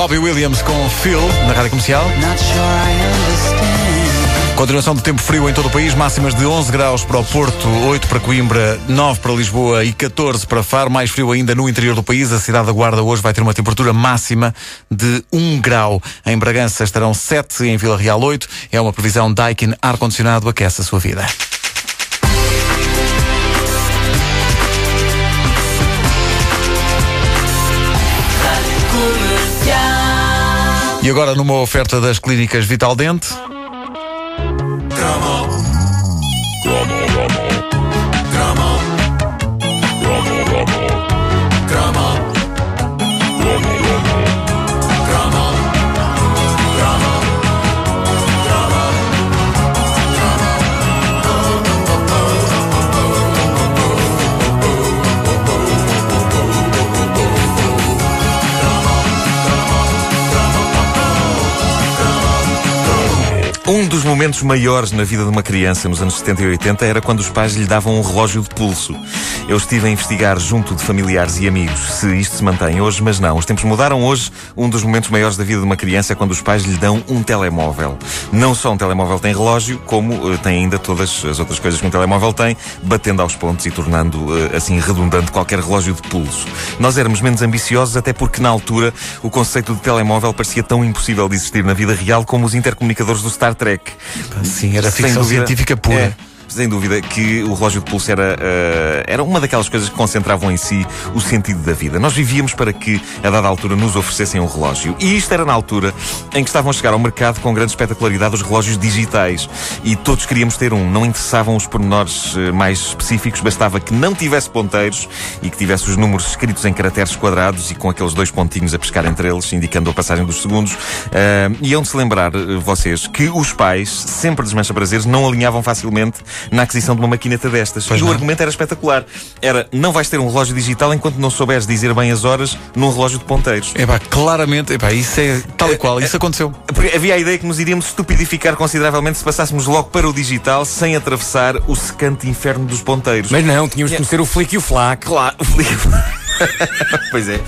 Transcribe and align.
Robbie 0.00 0.16
Williams 0.16 0.62
com 0.62 0.88
Phil 0.88 1.20
na 1.46 1.52
rádio 1.52 1.68
comercial. 1.68 2.02
Continuação 4.56 4.94
de 4.94 5.02
tempo 5.02 5.20
frio 5.20 5.46
em 5.46 5.52
todo 5.52 5.66
o 5.66 5.70
país, 5.70 5.94
máximas 5.94 6.34
de 6.34 6.46
11 6.46 6.72
graus 6.72 7.04
para 7.04 7.18
o 7.18 7.24
Porto, 7.24 7.68
8 7.68 8.08
para 8.08 8.18
Coimbra, 8.18 8.80
9 8.88 9.20
para 9.20 9.32
Lisboa 9.32 9.84
e 9.84 9.92
14 9.92 10.46
para 10.46 10.62
Faro. 10.62 10.90
Mais 10.90 11.10
frio 11.10 11.30
ainda 11.30 11.54
no 11.54 11.68
interior 11.68 11.94
do 11.94 12.02
país. 12.02 12.32
A 12.32 12.40
cidade 12.40 12.68
da 12.68 12.72
Guarda 12.72 13.02
hoje 13.02 13.20
vai 13.20 13.34
ter 13.34 13.42
uma 13.42 13.52
temperatura 13.52 13.92
máxima 13.92 14.54
de 14.90 15.22
1 15.30 15.60
grau. 15.60 16.02
Em 16.24 16.38
Bragança 16.38 16.82
estarão 16.82 17.12
7, 17.12 17.64
em 17.64 17.76
Vila 17.76 17.98
Real 17.98 18.22
8. 18.22 18.48
É 18.72 18.80
uma 18.80 18.94
previsão 18.94 19.30
Daikin 19.30 19.74
ar-condicionado 19.82 20.48
aquece 20.48 20.80
a 20.80 20.84
sua 20.84 20.98
vida. 20.98 21.26
E 31.02 31.08
agora 31.08 31.34
numa 31.34 31.54
oferta 31.54 32.00
das 32.00 32.18
clínicas 32.18 32.66
Vital 32.66 32.94
Dente. 32.94 33.28
Momentos 64.10 64.42
maiores 64.42 64.90
na 64.90 65.04
vida 65.04 65.22
de 65.22 65.28
uma 65.28 65.40
criança 65.40 65.88
nos 65.88 66.02
anos 66.02 66.18
70 66.18 66.42
e 66.42 66.46
80 66.46 66.84
era 66.84 67.00
quando 67.00 67.20
os 67.20 67.30
pais 67.30 67.54
lhe 67.54 67.64
davam 67.64 67.94
um 67.94 68.02
relógio 68.02 68.42
de 68.42 68.48
pulso. 68.48 68.92
Eu 69.48 69.56
estive 69.56 69.86
a 69.86 69.90
investigar 69.90 70.36
junto 70.40 70.74
de 70.74 70.82
familiares 70.82 71.38
e 71.38 71.46
amigos 71.46 71.78
se 71.94 72.16
isto 72.16 72.34
se 72.34 72.42
mantém 72.42 72.80
hoje, 72.80 73.00
mas 73.04 73.20
não. 73.20 73.36
Os 73.38 73.46
tempos 73.46 73.62
mudaram 73.62 74.02
hoje. 74.02 74.32
Um 74.56 74.68
dos 74.68 74.82
momentos 74.82 75.10
maiores 75.10 75.36
da 75.36 75.44
vida 75.44 75.60
de 75.60 75.64
uma 75.64 75.76
criança 75.76 76.12
é 76.12 76.16
quando 76.16 76.32
os 76.32 76.42
pais 76.42 76.64
lhe 76.64 76.76
dão 76.76 77.04
um 77.08 77.22
telemóvel. 77.22 77.96
Não 78.32 78.52
só 78.52 78.72
um 78.72 78.76
telemóvel 78.76 79.20
tem 79.20 79.32
relógio, 79.32 79.78
como 79.86 80.14
uh, 80.14 80.38
tem 80.38 80.64
ainda 80.64 80.76
todas 80.76 81.24
as 81.24 81.38
outras 81.38 81.60
coisas 81.60 81.80
que 81.80 81.86
um 81.86 81.90
telemóvel 81.90 82.32
tem, 82.32 82.56
batendo 82.82 83.22
aos 83.22 83.36
pontos 83.36 83.64
e 83.66 83.70
tornando 83.70 84.18
uh, 84.18 84.56
assim 84.56 84.80
redundante 84.80 85.30
qualquer 85.30 85.60
relógio 85.60 85.94
de 85.94 86.02
pulso. 86.02 86.48
Nós 86.80 86.98
éramos 86.98 87.20
menos 87.20 87.42
ambiciosos, 87.42 87.96
até 87.96 88.12
porque 88.12 88.42
na 88.42 88.48
altura 88.48 88.92
o 89.22 89.30
conceito 89.30 89.72
de 89.72 89.80
telemóvel 89.80 90.34
parecia 90.34 90.64
tão 90.64 90.84
impossível 90.84 91.28
de 91.28 91.36
existir 91.36 91.62
na 91.62 91.74
vida 91.74 91.94
real 91.94 92.24
como 92.24 92.44
os 92.44 92.56
intercomunicadores 92.56 93.22
do 93.22 93.30
Star 93.30 93.54
Trek. 93.54 93.99
Sim, 94.44 94.76
era 94.76 94.90
ficção 94.90 95.24
científica 95.24 95.76
pura. 95.76 95.96
É, 95.96 96.14
sem 96.50 96.68
dúvida 96.68 97.00
que 97.00 97.42
o 97.44 97.54
relógio 97.54 97.80
de 97.80 97.90
pulso 97.90 98.10
era, 98.10 98.36
eh, 98.40 99.04
era 99.06 99.22
uma 99.22 99.40
daquelas 99.40 99.68
coisas 99.68 99.88
que 99.88 99.94
concentravam 99.94 100.50
em 100.50 100.56
si 100.56 100.84
o 101.14 101.20
sentido 101.20 101.62
da 101.62 101.72
vida. 101.72 101.98
Nós 101.98 102.12
vivíamos 102.12 102.54
para 102.54 102.72
que, 102.72 103.00
a 103.22 103.30
dada 103.30 103.46
altura, 103.46 103.76
nos 103.76 103.94
oferecessem 103.94 104.40
um 104.40 104.46
relógio. 104.46 104.96
E 104.98 105.16
isto 105.16 105.32
era 105.32 105.44
na 105.44 105.52
altura 105.52 105.94
em 106.34 106.42
que 106.42 106.50
estavam 106.50 106.70
a 106.70 106.72
chegar 106.72 106.92
ao 106.92 106.98
mercado 106.98 107.40
com 107.40 107.54
grande 107.54 107.70
espetacularidade 107.70 108.34
os 108.34 108.42
relógios 108.42 108.76
digitais. 108.76 109.48
E 109.84 109.94
todos 109.94 110.26
queríamos 110.26 110.56
ter 110.56 110.72
um. 110.72 110.90
Não 110.90 111.06
interessavam 111.06 111.54
os 111.54 111.66
pormenores 111.66 112.34
eh, 112.36 112.50
mais 112.50 112.78
específicos, 112.78 113.40
bastava 113.40 113.78
que 113.78 113.94
não 113.94 114.14
tivesse 114.14 114.50
ponteiros 114.50 115.08
e 115.42 115.50
que 115.50 115.56
tivesse 115.56 115.88
os 115.88 115.96
números 115.96 116.30
escritos 116.30 116.64
em 116.64 116.72
caracteres 116.72 117.14
quadrados 117.14 117.70
e 117.70 117.74
com 117.74 117.88
aqueles 117.88 118.12
dois 118.12 118.30
pontinhos 118.30 118.74
a 118.74 118.78
pescar 118.78 119.06
entre 119.06 119.28
eles, 119.28 119.52
indicando 119.52 119.90
a 119.90 119.92
passagem 119.92 120.24
dos 120.24 120.42
segundos. 120.42 120.76
Eh, 121.12 121.50
e 121.62 121.74
hão 121.74 121.82
de 121.82 121.88
se 121.88 121.96
lembrar, 121.96 122.32
vocês, 122.62 123.06
que 123.06 123.28
os 123.28 123.52
pais, 123.52 123.88
sempre 123.88 124.44
desmancha 124.44 124.74
prazeres, 124.74 125.06
não 125.06 125.26
alinhavam 125.26 125.62
facilmente 125.62 126.18
na 126.50 126.62
aquisição 126.62 126.94
de 126.94 127.00
uma 127.00 127.08
maquineta 127.08 127.48
destas. 127.48 127.86
Pois 127.86 128.00
e 128.00 128.02
não. 128.02 128.10
o 128.10 128.12
argumento 128.12 128.40
era 128.40 128.50
espetacular. 128.50 129.04
Era, 129.40 129.66
não 129.72 129.92
vais 129.92 130.08
ter 130.08 130.18
um 130.18 130.28
relógio 130.28 130.54
digital 130.54 130.92
enquanto 130.94 131.16
não 131.16 131.30
souberes 131.30 131.66
dizer 131.66 131.92
bem 131.94 132.10
as 132.10 132.24
horas 132.24 132.56
num 132.74 132.90
relógio 132.90 133.18
de 133.18 133.24
ponteiros. 133.24 133.72
Epá, 133.74 133.98
claramente, 133.98 134.72
epá, 134.72 134.92
isso 134.92 135.20
é 135.20 135.42
tal 135.56 135.72
e 135.72 135.76
qual, 135.76 136.00
isso 136.00 136.16
aconteceu. 136.16 136.50
Porque 136.66 136.94
havia 136.94 137.14
a 137.14 137.18
ideia 137.18 137.38
que 137.38 137.46
nos 137.46 137.58
iríamos 137.58 137.86
estupidificar 137.86 138.56
consideravelmente 138.56 139.18
se 139.18 139.24
passássemos 139.24 139.66
logo 139.66 139.90
para 139.90 140.08
o 140.08 140.12
digital 140.12 140.64
sem 140.64 140.96
atravessar 140.96 141.56
o 141.68 141.76
secante 141.76 142.28
inferno 142.28 142.64
dos 142.64 142.82
ponteiros. 142.82 143.30
Mas 143.30 143.44
não, 143.44 143.68
tínhamos 143.68 143.90
de 143.90 143.96
conhecer 143.96 144.20
o 144.20 144.26
flick 144.26 144.54
e 144.54 144.58
o 144.58 144.60
flac. 144.60 145.06
Claro, 145.06 145.36
pois 147.10 147.28
é. 147.28 147.40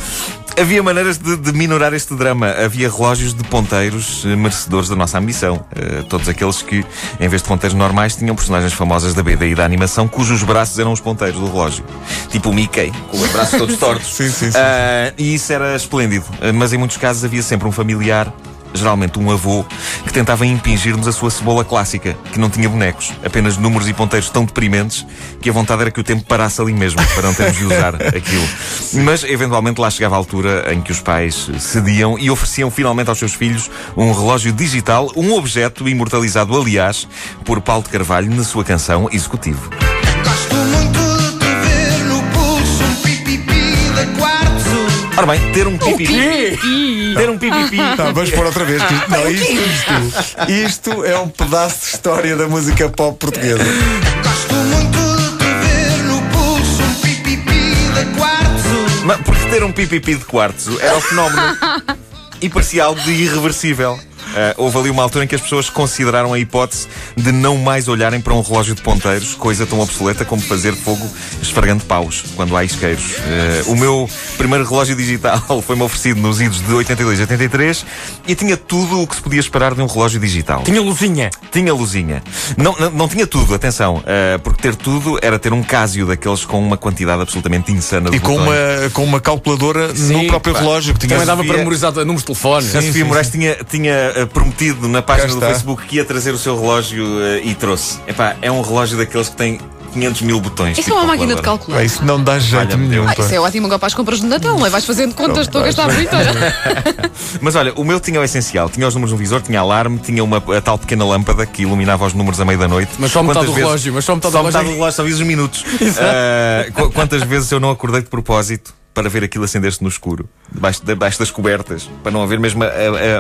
Havia 0.61 0.83
maneiras 0.83 1.19
de, 1.19 1.37
de 1.37 1.53
minorar 1.53 1.95
este 1.95 2.15
drama. 2.15 2.51
Havia 2.51 2.91
relógios 2.91 3.33
de 3.33 3.43
ponteiros 3.45 4.25
eh, 4.27 4.37
merecedores 4.37 4.89
da 4.89 4.95
nossa 4.95 5.19
ambição. 5.19 5.65
Eh, 5.75 6.03
todos 6.09 6.29
aqueles 6.29 6.61
que, 6.61 6.85
em 7.19 7.29
vez 7.29 7.43
de 7.43 7.49
ponteiros 7.49 7.77
normais, 7.77 8.17
tinham 8.17 8.35
personagens 8.35 8.73
famosas 8.73 9.15
da 9.15 9.23
BD 9.23 9.51
e 9.51 9.55
da 9.55 9.65
animação 9.65 10.07
cujos 10.07 10.43
braços 10.43 10.79
eram 10.79 10.93
os 10.93 11.01
ponteiros 11.01 11.41
do 11.41 11.47
relógio. 11.47 11.85
Tipo 12.31 12.51
o 12.51 12.55
Mickey, 12.55 12.93
com 13.11 13.17
os 13.17 13.31
braços 13.31 13.59
todos 13.59 13.77
tortos. 13.79 14.13
Sim, 14.15 14.29
sim, 14.29 14.51
sim. 14.51 14.59
Ah, 14.59 15.13
e 15.17 15.35
isso 15.35 15.53
era 15.53 15.75
esplêndido. 15.75 16.27
Ah, 16.41 16.53
mas 16.53 16.73
em 16.73 16.79
muitos 16.79 16.97
casos 16.97 17.25
havia 17.25 17.43
sempre 17.43 17.67
um 17.67 17.73
familiar 17.73 18.33
geralmente 18.75 19.19
um 19.19 19.31
avô, 19.31 19.65
que 20.05 20.13
tentava 20.13 20.47
impingir-nos 20.47 21.07
a 21.09 21.13
sua 21.13 21.31
cebola 21.31 21.65
clássica, 21.65 22.17
que 22.33 22.39
não 22.39 22.51
tinha 22.51 22.69
bonecos, 22.69 23.13
apenas 23.25 23.57
números 23.57 23.89
e 23.89 23.93
ponteiros 23.93 24.31
tão 24.31 24.45
deprimentes 24.45 25.07
que 25.41 25.51
a 25.51 25.53
vontade 25.53 25.83
era 25.83 25.91
que 25.91 26.01
o 26.01 26.05
tempo 26.05 26.25
parasse 26.25 26.61
ali 26.61 26.73
mesmo, 26.73 27.01
para 27.15 27.23
não 27.23 27.35
termos 27.35 27.57
de 27.57 27.65
usar 27.65 27.95
aquilo. 28.15 28.49
Mas, 29.05 29.25
eventualmente, 29.25 29.81
lá 29.81 29.91
chegava 29.91 30.15
a 30.15 30.19
altura 30.19 30.73
em 30.73 30.81
que 30.81 30.93
os 30.93 31.01
pais 31.01 31.51
cediam 31.59 32.19
e 32.19 32.31
ofereciam 32.31 32.71
finalmente 32.71 33.09
aos 33.09 33.19
seus 33.19 33.35
filhos 33.35 33.71
um 33.97 34.13
relógio 34.13 34.53
digital, 34.53 35.11
um 35.17 35.35
objeto 35.35 35.89
imortalizado, 35.89 36.59
aliás, 36.59 37.07
por 37.45 37.61
Paulo 37.61 37.83
de 37.83 37.91
Carvalho 37.91 38.31
na 38.35 38.45
sua 38.45 38.65
canção 38.65 39.09
Executivo. 39.13 39.71
Gosto 40.25 40.55
muito 40.55 40.99
de 41.23 41.39
te 41.39 41.45
ver 41.45 42.05
no 42.05 42.23
pulso, 42.33 42.85
um 42.85 42.95
pipipi 43.03 43.93
da 43.95 44.07
quartzo. 44.19 44.42
Ora 45.17 45.27
bem, 45.27 45.53
ter 45.53 45.67
um 45.67 45.77
pipipi. 45.77 46.59
Ter 47.15 47.31
um 47.31 47.39
pipipi. 47.39 47.77
Tá, 47.97 48.13
vamos 48.13 48.31
pôr 48.31 48.47
outra 48.47 48.65
vez. 48.65 48.83
que 48.83 49.11
não, 49.11 49.31
isto, 49.31 49.53
isto, 49.53 50.51
isto 50.51 51.05
é 51.05 51.19
um 51.19 51.29
pedaço 51.29 51.81
de 51.81 51.87
história 51.87 52.37
da 52.37 52.49
música 52.49 52.89
pop 52.89 53.19
portuguesa. 53.19 53.63
Gosto 54.23 54.55
muito 54.55 54.99
de 55.17 55.39
te 55.39 55.45
ver 55.45 56.03
no 56.05 56.23
pulso, 56.31 56.83
um 56.83 56.95
pipipi 56.95 57.75
da 57.95 58.19
quartzo. 58.19 59.05
Mas 59.05 59.21
porque 59.21 59.47
ter 59.51 59.63
um 59.63 59.73
pipipi 59.73 60.15
de 60.15 60.25
quartzo 60.25 60.79
era 60.81 60.97
o 60.97 61.01
fenómeno. 61.01 61.59
e 62.41 62.49
parecia 62.49 62.85
algo 62.85 63.01
de 63.03 63.13
irreversível. 63.13 63.99
Ah, 64.35 64.55
houve 64.57 64.79
ali 64.79 64.91
uma 64.91 65.03
altura 65.03 65.25
em 65.25 65.29
que 65.29 65.35
as 65.35 65.41
pessoas 65.41 65.69
consideraram 65.69 66.33
a 66.33 66.39
hipótese 66.39 66.87
de 67.17 67.33
não 67.33 67.57
mais 67.59 67.89
olharem 67.89 68.21
para 68.21 68.33
um 68.35 68.41
relógio 68.43 68.75
de 68.75 68.83
ponteiros, 68.83 69.35
coisa 69.35 69.67
tão 69.67 69.81
obsoleta 69.81 70.25
como 70.25 70.41
fazer 70.43 70.75
fogo 70.75 71.09
esfregando 71.43 71.85
paus 71.85 72.25
quando 72.37 72.57
há 72.57 72.65
isqueiros. 72.65 73.17
Ah, 73.19 73.71
o 73.71 73.77
meu 73.77 74.09
primeiro 74.37 74.65
relógio 74.69 74.97
digital 74.97 75.41
foi-me 75.67 75.83
oferecido 75.83 76.21
nos 76.21 76.41
idos 76.41 76.61
de 76.61 76.73
82 76.73 77.19
e 77.19 77.23
83 77.23 77.87
e 78.29 78.35
tinha 78.35 78.57
tudo 78.57 79.01
o 79.03 79.07
que 79.07 79.17
se 79.17 79.23
podia 79.23 79.41
esperar 79.41 79.75
de 79.75 79.81
um 79.83 79.87
relógio 79.87 80.21
digital. 80.21 80.63
Tinha 80.63 80.81
luzinha. 80.81 81.31
Tinha 81.51 81.73
luzinha. 81.75 82.23
Não, 82.57 82.75
não, 82.79 82.91
não 82.91 83.09
tinha 83.09 83.27
tudo, 83.27 83.55
atenção, 83.55 84.03
ah, 84.07 84.39
porque 84.43 84.63
ter 84.63 84.75
tudo 84.75 85.19
era 85.23 85.39
ter 85.39 85.53
um 85.53 85.63
Casio 85.63 86.07
daqueles 86.07 86.45
com 86.45 86.59
uma 86.61 86.77
quantidade 86.77 87.21
absolutamente 87.23 87.73
insana 87.73 88.11
de 88.11 88.17
E 88.17 88.21
com 88.21 88.37
uma, 88.37 88.55
com 88.93 89.05
uma 89.05 89.21
calculadora 89.21 89.89
no 89.89 89.95
Sim, 89.97 90.27
próprio 90.27 90.55
pá. 90.55 90.61
relógio 90.61 90.95
que 90.95 91.01
tinha. 91.01 91.11
Também 91.11 91.27
dava 91.27 91.39
Sofia- 91.39 91.53
para 91.53 91.59
memorizar 91.59 91.93
números 91.93 92.23
de 92.23 92.27
telefone. 92.27 92.67
A 92.67 92.71
Sofia 92.71 92.93
sim, 92.93 93.03
Moraes 93.05 93.29
tinha, 93.31 93.57
tinha 93.71 94.22
prometido 94.27 94.89
na 94.89 95.03
página 95.03 95.35
do. 95.35 95.41
Facebook 95.41 95.87
que 95.87 95.97
ia 95.97 96.05
trazer 96.05 96.33
o 96.33 96.39
seu 96.39 96.59
relógio 96.61 97.07
eh, 97.23 97.41
e 97.45 97.55
trouxe. 97.55 97.99
Epá, 98.07 98.37
é 98.43 98.51
um 98.51 98.61
relógio 98.63 98.97
daqueles 98.99 99.29
que 99.29 99.37
tem 99.37 99.61
500 99.93 100.23
mil 100.23 100.41
botões. 100.41 100.73
Isso 100.79 100.85
tipo 100.85 100.97
é 100.97 101.01
uma 101.01 101.09
máquina 101.09 101.35
de 101.35 101.43
calcular. 101.43 101.77
Pá, 101.79 101.85
isso 101.85 102.03
não 102.05 102.23
dá 102.23 102.39
jeito 102.39 102.79
nenhum. 102.79 103.07
Ah, 103.07 103.15
isso 103.19 103.35
é 103.35 103.39
ótimo 103.39 103.67
agora 103.67 103.79
para 103.79 103.89
as 103.89 103.95
compras 103.95 104.21
de 104.21 104.27
Natal, 104.27 104.57
não 104.59 104.67
é? 104.67 104.71
Vais 104.71 104.85
fazendo 104.87 105.15
contas, 105.15 105.47
estou 105.47 105.61
a 105.61 105.65
gastar 105.65 105.93
muito. 105.93 106.11
Mas 107.43 107.55
olha, 107.57 107.75
o 107.75 107.85
meu 107.85 108.01
tinha 108.01 108.19
o 108.21 108.25
essencial. 108.25 108.71
Tinha 108.71 108.89
os 108.89 108.95
números 108.95 109.13
no 109.13 109.19
visor, 109.19 109.43
tinha 109.43 109.61
alarme, 109.61 109.99
tinha 109.99 110.25
uma 110.25 110.39
a 110.57 110.61
tal 110.63 110.79
pequena 110.79 111.05
lâmpada 111.05 111.45
que 111.45 111.63
iluminava 111.63 112.07
os 112.07 112.15
números 112.15 112.41
à 112.41 112.45
meia 112.45 112.59
da 112.59 112.69
noite. 112.69 112.93
Mas 112.99 113.13
só 113.13 113.23
metade 113.23 113.41
Quantas 113.41 113.51
do 113.51 113.55
vezes- 113.55 113.67
relógio, 113.69 113.93
mas 113.95 114.05
só 114.05 114.15
metade 114.15 114.33
Só 114.33 114.39
do 114.41 114.45
metade 114.47 114.65
relógio. 114.65 114.77
do 114.77 114.81
relógio, 114.81 114.97
só 114.97 115.03
vis 115.05 115.15
os 115.21 115.27
minutos. 115.27 115.65
Qu- 116.75 116.91
quantas 116.91 117.23
vezes 117.23 117.51
eu 117.53 117.61
não 117.61 117.71
acordei 117.71 118.01
de 118.03 118.09
propósito 118.09 118.73
para 118.95 119.09
ver 119.09 119.25
aquilo 119.25 119.45
acender-se 119.45 119.83
no 119.83 119.89
escuro, 119.89 120.29
debaixo, 120.53 120.85
debaixo 120.85 121.19
das 121.19 121.31
cobertas, 121.31 121.89
para 122.03 122.13
não 122.13 122.23
haver 122.23 122.39
mesmo 122.39 122.63
a, 122.63 122.67
a- 122.67 122.71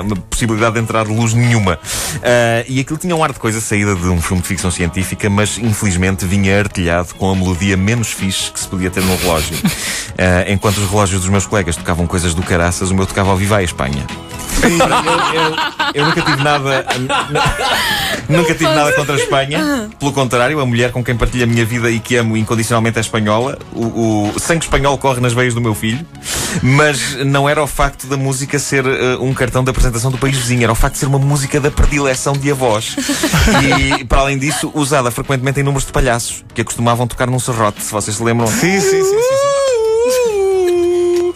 a- 0.01 0.17
possibilidade 0.29 0.75
de 0.75 0.81
entrar 0.81 1.07
luz 1.07 1.33
nenhuma. 1.33 1.79
Ah, 2.23 2.65
e 2.69 2.81
aquilo 2.81 2.99
tinha 2.99 3.15
um 3.17 3.25
ar 3.25 3.33
de 3.33 3.39
coisa 3.39 3.61
saída 3.61 3.95
de 3.95 4.07
um 4.07 4.21
filme 4.21 4.43
de 4.43 4.49
ficção 4.49 4.71
científica, 4.71 5.31
mas 5.31 5.57
infelizmente 5.59 6.27
vinha 6.27 6.59
artilhado 6.59 7.15
com 7.15 7.31
a 7.31 7.35
melodia 7.37 7.77
menos 7.77 8.13
fixe 8.13 8.51
que 8.51 8.61
se 8.61 8.69
podia 8.69 8.91
ter 8.91 9.03
no 9.03 9.17
relógio. 9.17 9.57
Ah, 10.19 10.45
enquanto 10.53 10.77
os 10.77 10.91
relógios 10.91 11.23
dos 11.23 11.31
meus 11.31 11.47
colegas 11.47 11.75
tocavam 11.75 12.07
coisas 12.07 12.35
do 12.35 12.43
caraças, 12.43 12.91
o 12.91 12.95
meu 12.95 13.07
tocava 13.07 13.31
ao 13.31 13.37
Viva 13.37 13.57
a 13.57 13.63
Espanha. 13.63 14.07
Ora, 14.83 15.03
eu, 15.35 15.43
eu- 15.43 15.57
eu 15.95 16.05
nunca 16.07 16.23
tive 16.23 16.43
nada. 16.43 16.87
Nunca 18.29 18.55
tive 18.55 18.65
nada 18.75 18.93
contra 18.93 19.15
a 19.15 19.19
Espanha. 19.19 19.91
Pelo 19.99 20.13
contrário, 20.13 20.61
a 20.61 20.67
mulher 20.67 20.93
com 20.93 21.03
quem 21.05 21.17
partilho 21.17 21.45
a 21.45 21.47
minha 21.47 21.65
vida 21.65 21.91
e 21.91 21.99
que 22.01 22.17
amo 22.17 22.37
incondicionalmente 22.37 22.99
é 22.99 23.01
espanhola. 23.01 23.59
O, 23.73 24.31
o 24.35 24.41
sangue 24.41 24.65
espanhol 24.65 24.97
corre 24.99 25.21
nas 25.21 25.33
veias 25.33 25.55
do 25.55 25.61
meu 25.61 25.75
filho. 25.75 26.07
Mas 26.63 27.17
não 27.25 27.49
era 27.49 27.63
o 27.63 27.67
facto 27.67 28.07
da 28.07 28.17
música 28.17 28.59
ser 28.59 28.85
eh, 28.87 29.17
um 29.21 29.33
cartão 29.33 29.65
de 29.65 29.71
apresentação 29.71 30.11
do 30.11 30.19
país 30.19 30.37
vizinho, 30.37 30.63
era 30.63 30.73
o 30.73 30.75
facto 30.75 30.95
de 30.95 31.01
ser 31.01 31.07
uma 31.07 31.19
música 31.19 31.59
da 31.59 31.71
predileção 31.71 32.35
de 32.35 32.51
avós. 32.51 32.95
E, 33.99 34.05
para 34.05 34.21
além 34.21 34.39
disso, 34.39 34.71
usada 34.75 35.11
frequentemente 35.11 35.61
em 35.61 35.63
números 35.63 35.87
de 35.87 35.93
palhaços, 35.93 36.45
que 36.55 36.61
acostumavam 36.61 37.07
tocar 37.07 37.27
num 37.27 37.39
serrote, 37.39 37.83
se 37.83 37.91
vocês 37.91 38.15
se 38.17 38.23
lembram. 38.23 38.47
Sim, 38.49 38.81
sim, 38.81 38.91
sim, 38.91 39.03
sim. 39.03 39.13
sim. 40.11 41.33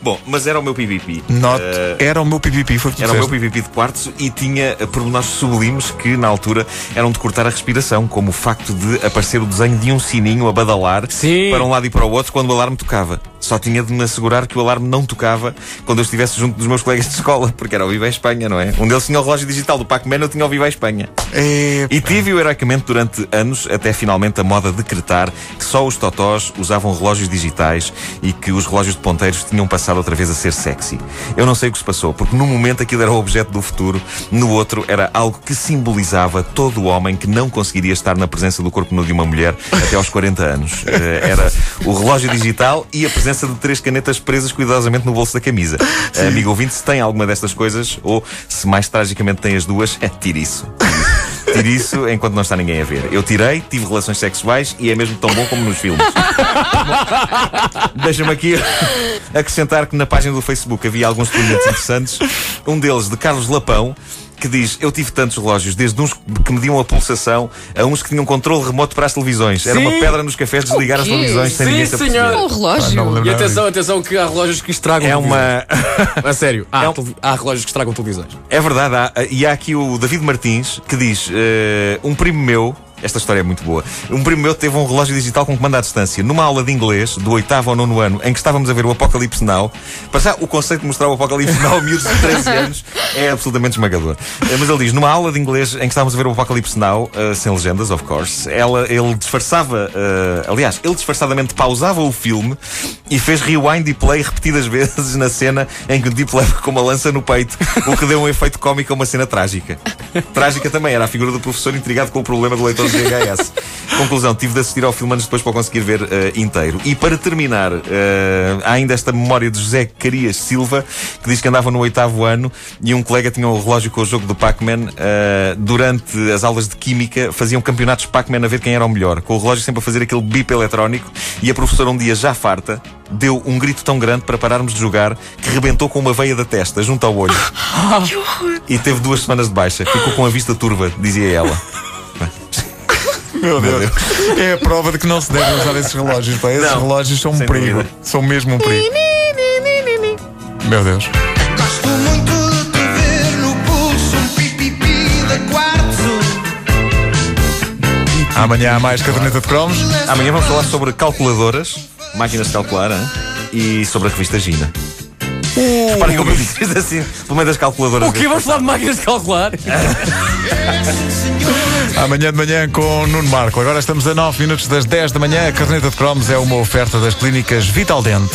Bom, 0.00 0.18
mas 0.32 0.46
era 0.46 0.58
o 0.58 0.62
meu 0.62 0.74
PVP. 0.74 1.22
Note, 1.28 1.62
Eh, 1.62 1.96
era 2.00 2.20
o 2.20 2.24
meu 2.24 2.40
PPP, 2.40 2.78
foi 2.78 2.90
o 2.90 2.94
que 2.94 3.02
Era 3.02 3.12
o 3.12 3.16
meu. 3.16 3.28
PVP 3.28 3.60
de 3.60 3.68
quartzo 3.68 4.12
e 4.18 4.30
tinha 4.30 4.74
pormenores 4.90 5.28
sublimes 5.28 5.90
que, 5.90 6.16
na 6.16 6.26
altura, 6.26 6.66
eram 6.96 7.12
de 7.12 7.18
cortar 7.18 7.46
a 7.46 7.50
respiração, 7.50 8.08
como 8.08 8.30
o 8.30 8.32
facto 8.32 8.72
de 8.72 9.04
aparecer 9.06 9.40
o 9.42 9.46
desenho 9.46 9.76
de 9.76 9.92
um 9.92 9.98
sininho 10.00 10.48
a 10.48 10.52
badalar 10.52 11.04
Sim. 11.10 11.50
para 11.50 11.62
um 11.62 11.68
lado 11.68 11.86
e 11.86 11.90
para 11.90 12.04
o 12.06 12.10
outro 12.10 12.32
quando 12.32 12.48
o 12.48 12.52
alarme 12.54 12.76
tocava. 12.76 13.20
Só 13.42 13.58
tinha 13.58 13.82
de 13.82 13.92
me 13.92 14.02
assegurar 14.04 14.46
que 14.46 14.56
o 14.56 14.60
alarme 14.60 14.88
não 14.88 15.04
tocava 15.04 15.54
quando 15.84 15.98
eu 15.98 16.02
estivesse 16.04 16.38
junto 16.38 16.56
dos 16.56 16.66
meus 16.66 16.80
colegas 16.80 17.08
de 17.08 17.14
escola, 17.16 17.52
porque 17.56 17.74
era 17.74 17.84
o 17.84 17.88
Viva 17.88 18.06
a 18.06 18.08
Espanha, 18.08 18.48
não 18.48 18.58
é? 18.60 18.72
Um 18.78 18.86
deles 18.86 19.04
tinha 19.04 19.18
o 19.20 19.22
relógio 19.22 19.46
digital 19.46 19.76
do 19.76 19.84
Pac-Man, 19.84 20.16
eu 20.16 20.28
tinha 20.28 20.46
o 20.46 20.48
Viva 20.48 20.64
a 20.64 20.68
Espanha. 20.68 21.08
É, 21.32 21.86
E 21.90 22.00
tive-o 22.00 22.38
heroicamente 22.38 22.84
durante 22.86 23.28
anos, 23.32 23.66
até 23.70 23.92
finalmente 23.92 24.40
a 24.40 24.44
moda 24.44 24.70
decretar 24.70 25.30
que 25.58 25.64
só 25.64 25.84
os 25.84 25.96
totós 25.96 26.52
usavam 26.56 26.94
relógios 26.94 27.28
digitais 27.28 27.92
e 28.22 28.32
que 28.32 28.52
os 28.52 28.64
relógios 28.66 28.94
de 28.94 29.00
ponteiros 29.02 29.42
tinham 29.44 29.66
passado 29.66 29.96
outra 29.96 30.14
vez 30.14 30.30
a 30.30 30.34
ser 30.34 30.52
sexy. 30.52 30.98
Eu 31.36 31.44
não 31.44 31.54
sei 31.56 31.68
o 31.68 31.72
que 31.72 31.78
se 31.78 31.84
passou, 31.84 32.14
porque 32.14 32.36
num 32.36 32.46
momento 32.46 32.82
aquilo 32.82 33.02
era 33.02 33.10
o 33.10 33.18
objeto 33.18 33.50
do 33.50 33.60
futuro, 33.60 34.00
no 34.30 34.50
outro 34.50 34.84
era 34.86 35.10
algo 35.12 35.40
que 35.44 35.54
simbolizava 35.54 36.42
todo 36.44 36.80
o 36.80 36.84
homem 36.84 37.16
que 37.16 37.26
não 37.26 37.50
conseguiria 37.50 37.92
estar 37.92 38.16
na 38.16 38.28
presença 38.28 38.62
do 38.62 38.70
corpo 38.70 38.94
nu 38.94 39.04
de 39.04 39.12
uma 39.12 39.26
mulher 39.26 39.54
até 39.72 39.96
aos 39.96 40.08
40 40.08 40.42
anos. 40.44 40.84
Eh, 40.86 41.20
Era 41.32 41.50
o 41.84 41.92
relógio 41.98 42.30
digital 42.30 42.86
e 42.92 43.04
a 43.06 43.10
presença 43.10 43.31
de 43.40 43.54
três 43.54 43.80
canetas 43.80 44.18
presas 44.18 44.52
cuidadosamente 44.52 45.06
no 45.06 45.12
bolso 45.12 45.34
da 45.34 45.40
camisa. 45.40 45.78
Amigo 46.26 46.50
ouvinte, 46.50 46.74
se 46.74 46.82
tem 46.82 47.00
alguma 47.00 47.26
destas 47.26 47.52
coisas, 47.52 47.98
ou 48.02 48.22
se 48.48 48.66
mais 48.66 48.88
tragicamente 48.88 49.40
tem 49.40 49.56
as 49.56 49.64
duas, 49.64 49.98
tire 50.20 50.42
isso. 50.42 50.66
Tire 51.52 51.74
isso 51.74 52.08
enquanto 52.08 52.34
não 52.34 52.42
está 52.42 52.56
ninguém 52.56 52.80
a 52.80 52.84
ver. 52.84 53.08
Eu 53.12 53.22
tirei, 53.22 53.62
tive 53.68 53.84
relações 53.84 54.18
sexuais 54.18 54.74
e 54.78 54.90
é 54.90 54.94
mesmo 54.94 55.16
tão 55.16 55.32
bom 55.34 55.44
como 55.46 55.64
nos 55.64 55.78
filmes. 55.78 56.02
Deixa-me 58.02 58.30
aqui 58.32 58.54
acrescentar 59.34 59.86
que 59.86 59.96
na 59.96 60.06
página 60.06 60.34
do 60.34 60.40
Facebook 60.40 60.86
havia 60.86 61.06
alguns 61.06 61.28
depoimentos 61.28 61.66
interessantes. 61.66 62.18
Um 62.66 62.78
deles 62.78 63.08
de 63.08 63.16
Carlos 63.16 63.48
Lapão. 63.48 63.94
Que 64.42 64.48
diz, 64.48 64.76
eu 64.80 64.90
tive 64.90 65.12
tantos 65.12 65.36
relógios, 65.36 65.76
desde 65.76 66.02
uns 66.02 66.12
que 66.44 66.52
mediam 66.52 66.76
a 66.80 66.84
pulsação 66.84 67.48
a 67.78 67.84
uns 67.84 68.02
que 68.02 68.08
tinham 68.08 68.24
controle 68.24 68.64
remoto 68.64 68.92
para 68.92 69.06
as 69.06 69.14
televisões. 69.14 69.64
Era 69.64 69.78
Sim. 69.78 69.86
uma 69.86 70.00
pedra 70.00 70.20
nos 70.24 70.34
cafés 70.34 70.64
desligar 70.64 70.98
as 70.98 71.06
televisões 71.06 71.52
sem 71.52 71.64
Sim, 71.66 71.72
ninguém 71.72 71.86
se 71.86 71.96
senhor. 71.96 72.34
Um 72.34 72.46
relógio. 72.48 73.04
lembro. 73.12 73.24
E 73.24 73.30
atenção, 73.30 73.66
atenção, 73.66 74.02
que 74.02 74.16
há 74.18 74.26
relógios 74.26 74.60
que 74.60 74.72
estragam 74.72 75.08
É 75.08 75.16
uma. 75.16 75.64
A 76.28 76.32
sério, 76.32 76.66
há, 76.72 76.84
É 76.84 76.88
um- 76.88 76.94
há 77.22 77.34
relógios 77.36 77.64
que 77.64 77.68
estragam 77.70 77.92
televisões. 77.94 78.36
É 78.50 78.60
verdade, 78.60 78.96
há, 78.96 79.12
e 79.30 79.46
há 79.46 79.52
aqui 79.52 79.76
o 79.76 79.96
David 79.96 80.24
Martins 80.24 80.80
que 80.88 80.96
diz: 80.96 81.30
eh, 81.32 82.00
Um 82.02 82.12
primo 82.12 82.40
meu, 82.42 82.74
esta 83.02 83.18
história 83.18 83.40
é 83.40 83.42
muito 83.42 83.62
boa, 83.62 83.84
um 84.10 84.22
primo 84.22 84.42
meu 84.42 84.54
teve 84.54 84.76
um 84.76 84.86
relógio 84.86 85.14
digital 85.14 85.44
com 85.44 85.56
comando 85.56 85.76
à 85.76 85.80
distância 85.80 86.22
numa 86.22 86.44
aula 86.44 86.62
de 86.62 86.72
inglês, 86.72 87.16
do 87.16 87.30
oitavo 87.32 87.70
ao 87.70 87.76
nono 87.76 88.00
ano, 88.00 88.20
em 88.24 88.32
que 88.32 88.38
estávamos 88.38 88.68
a 88.70 88.72
ver 88.72 88.84
o 88.86 88.90
Apocalipse 88.90 89.44
Now. 89.44 89.70
Para 90.10 90.20
já, 90.20 90.36
o 90.40 90.46
conceito 90.46 90.80
de 90.80 90.86
mostrar 90.86 91.08
o 91.08 91.12
Apocalipse 91.12 91.58
Now 91.60 91.78
a 91.78 91.80
miúdos 91.80 92.04
de 92.04 92.18
13 92.20 92.50
anos 92.50 92.84
é 93.14 93.30
absolutamente 93.30 93.76
esmagador. 93.76 94.16
Eh, 94.50 94.56
Mas 94.58 94.68
ele 94.68 94.78
diz: 94.78 94.92
Numa 94.92 95.08
aula 95.08 95.32
de 95.32 95.38
inglês 95.38 95.74
em 95.74 95.80
que 95.80 95.86
estávamos 95.86 96.14
a 96.14 96.16
ver 96.16 96.26
o 96.26 96.30
Apocalipse 96.32 96.78
Now, 96.78 97.10
eh, 97.14 97.34
sem 97.34 97.52
legendas, 97.52 97.90
of 97.90 98.04
course, 98.04 98.50
ela, 98.50 98.86
ele 98.88 99.14
disfarçava, 99.14 99.90
eh, 99.94 100.46
aliás, 100.48 100.80
ele 100.82 100.94
disfarçadamente 100.94 101.54
pausava 101.54 102.00
o 102.00 102.12
filme 102.12 102.56
e 103.10 103.18
fez 103.18 103.40
rewind 103.40 103.88
e 103.88 103.94
play 103.94 104.22
repetidas 104.22 104.66
vezes 104.72 105.16
na 105.16 105.28
cena 105.28 105.66
em 105.88 106.00
que 106.00 106.08
o 106.08 106.14
tipo 106.14 106.36
leva 106.36 106.60
com 106.60 106.70
uma 106.70 106.82
lança 106.82 107.12
no 107.12 107.22
peito, 107.22 107.56
o 107.86 107.96
que 107.96 108.06
deu 108.06 108.22
um 108.22 108.28
efeito 108.28 108.58
cómico 108.58 108.92
a 108.92 108.96
uma 108.96 109.06
cena 109.06 109.26
trágica. 109.26 109.78
Trágica 110.34 110.68
também 110.70 110.94
era 110.94 111.04
a 111.04 111.08
figura 111.08 111.30
do 111.30 111.40
professor 111.40 111.74
intrigado 111.74 112.10
com 112.10 112.20
o 112.20 112.22
problema 112.22 112.56
do 112.56 112.64
leitor 112.64 112.88
VHS. 112.92 113.52
Conclusão, 113.96 114.34
tive 114.34 114.54
de 114.54 114.60
assistir 114.60 114.84
ao 114.84 114.92
filme 114.92 115.12
anos 115.12 115.24
depois 115.24 115.42
para 115.42 115.52
conseguir 115.52 115.80
ver 115.80 116.02
eh, 116.10 116.32
inteiro. 116.34 116.80
E 116.84 116.94
para 116.94 117.16
terminar, 117.18 117.72
eh, 117.72 118.58
há 118.64 118.72
ainda 118.72 118.94
esta 118.94 119.12
memória 119.12 119.50
de 119.50 119.58
José 119.58 119.84
Carias 119.84 120.36
Silva, 120.36 120.84
que 121.22 121.28
diz 121.28 121.40
que 121.40 121.48
andava 121.48 121.70
no 121.70 121.78
oitavo 121.78 122.24
ano 122.24 122.50
e 122.82 122.94
um 122.94 123.02
colega 123.02 123.30
tinha 123.30 123.46
um 123.46 123.60
relógio 123.60 123.90
com 123.90 124.00
o 124.00 124.04
jogo 124.04 124.26
do 124.26 124.34
Pac-Man. 124.34 124.88
eh, 124.96 125.54
durante 125.58 126.18
as 126.32 126.42
aulas 126.42 126.68
de 126.68 126.76
Química 126.76 127.32
faziam 127.32 127.60
campeonatos 127.60 128.06
Pac-Man 128.06 128.44
a 128.44 128.48
ver 128.48 128.60
quem 128.60 128.74
era 128.74 128.84
o 128.84 128.88
melhor, 128.88 129.20
com 129.20 129.36
o 129.36 129.38
relógio 129.38 129.62
sempre 129.62 129.80
a 129.80 129.82
fazer 129.82 130.02
aquele 130.02 130.22
bip 130.22 130.52
eletrónico 130.52 131.10
e 131.42 131.50
a 131.50 131.54
professora 131.54 131.90
um 131.90 131.96
dia 131.96 132.14
já 132.14 132.34
farta 132.34 132.82
deu 133.12 133.42
um 133.44 133.58
grito 133.58 133.84
tão 133.84 133.98
grande 133.98 134.24
para 134.24 134.38
pararmos 134.38 134.72
de 134.72 134.80
jogar 134.80 135.16
que 135.40 135.50
rebentou 135.50 135.88
com 135.88 135.98
uma 135.98 136.12
veia 136.12 136.34
da 136.34 136.44
testa 136.44 136.82
junto 136.82 137.06
ao 137.06 137.16
olho. 137.16 137.34
E 138.68 138.78
teve 138.78 139.00
duas 139.00 139.20
semanas 139.20 139.48
de 139.48 139.54
baixa. 139.54 139.84
Ficou 139.84 140.12
com 140.14 140.24
a 140.24 140.28
vista 140.28 140.54
turva, 140.54 140.90
dizia 140.98 141.30
ela. 141.30 141.81
Meu 143.42 143.60
Deus. 143.60 143.90
É 144.38 144.52
a 144.52 144.58
prova 144.58 144.92
de 144.92 144.98
que 144.98 145.06
não 145.06 145.20
se 145.20 145.32
devem 145.32 145.54
usar 145.60 145.76
esses 145.76 145.92
relógios. 145.92 146.38
Pá. 146.38 146.50
Esses 146.52 146.70
Não, 146.70 146.80
relógios 146.82 147.20
são 147.20 147.32
um 147.32 147.36
sem 147.36 147.46
perigo. 147.46 147.78
dúvida. 147.78 147.90
São 148.02 148.22
mesmo 148.22 148.54
um 148.54 148.58
perigo. 148.58 148.88
Meu 150.68 150.84
Deus. 150.84 151.04
Gosto 151.56 151.88
muito 151.88 152.32
de 152.50 152.70
te 152.70 152.78
ver 152.78 153.36
no 153.38 153.54
pulso, 153.66 154.16
um 154.16 154.28
pipipi 154.28 154.86
de 155.28 155.38
quartzo. 155.52 156.20
Amanhã 158.36 158.76
há 158.76 158.80
mais 158.80 159.02
caderneta 159.02 159.40
de 159.40 159.46
cromos. 159.48 159.76
Amanhã 160.08 160.32
vamos 160.32 160.46
falar 160.46 160.62
sobre 160.64 160.92
calculadoras, 160.92 161.76
máquinas 162.14 162.46
de 162.46 162.52
calcular, 162.52 162.90
hein? 162.92 163.10
e 163.52 163.84
sobre 163.84 164.08
a 164.08 164.10
revista 164.12 164.38
Gina. 164.38 164.72
Reparem 165.54 166.16
como 166.16 166.30
eu 166.30 166.34
isto 166.34 166.78
assim, 166.78 167.04
pelo 167.24 167.36
meio 167.36 167.46
das 167.46 167.56
calculadoras. 167.56 168.08
O 168.08 168.12
quê? 168.12 168.26
Vamos 168.26 168.44
falar 168.44 168.58
de 168.58 168.64
máquinas 168.64 168.96
de 168.96 169.02
calcular? 169.02 169.52
Amanhã 171.96 172.32
de 172.32 172.38
manhã 172.38 172.68
com 172.68 173.06
Nuno 173.06 173.28
Marco. 173.28 173.60
Agora 173.60 173.78
estamos 173.78 174.06
a 174.06 174.14
9 174.14 174.40
minutos 174.40 174.66
das 174.66 174.84
10 174.84 175.12
da 175.12 175.20
manhã. 175.20 175.48
A 175.48 175.52
caderneta 175.52 175.90
de 175.90 175.96
cromos 175.96 176.30
é 176.30 176.38
uma 176.38 176.56
oferta 176.56 176.98
das 176.98 177.14
clínicas 177.14 177.66
Vital 177.66 178.02
Dente. 178.02 178.34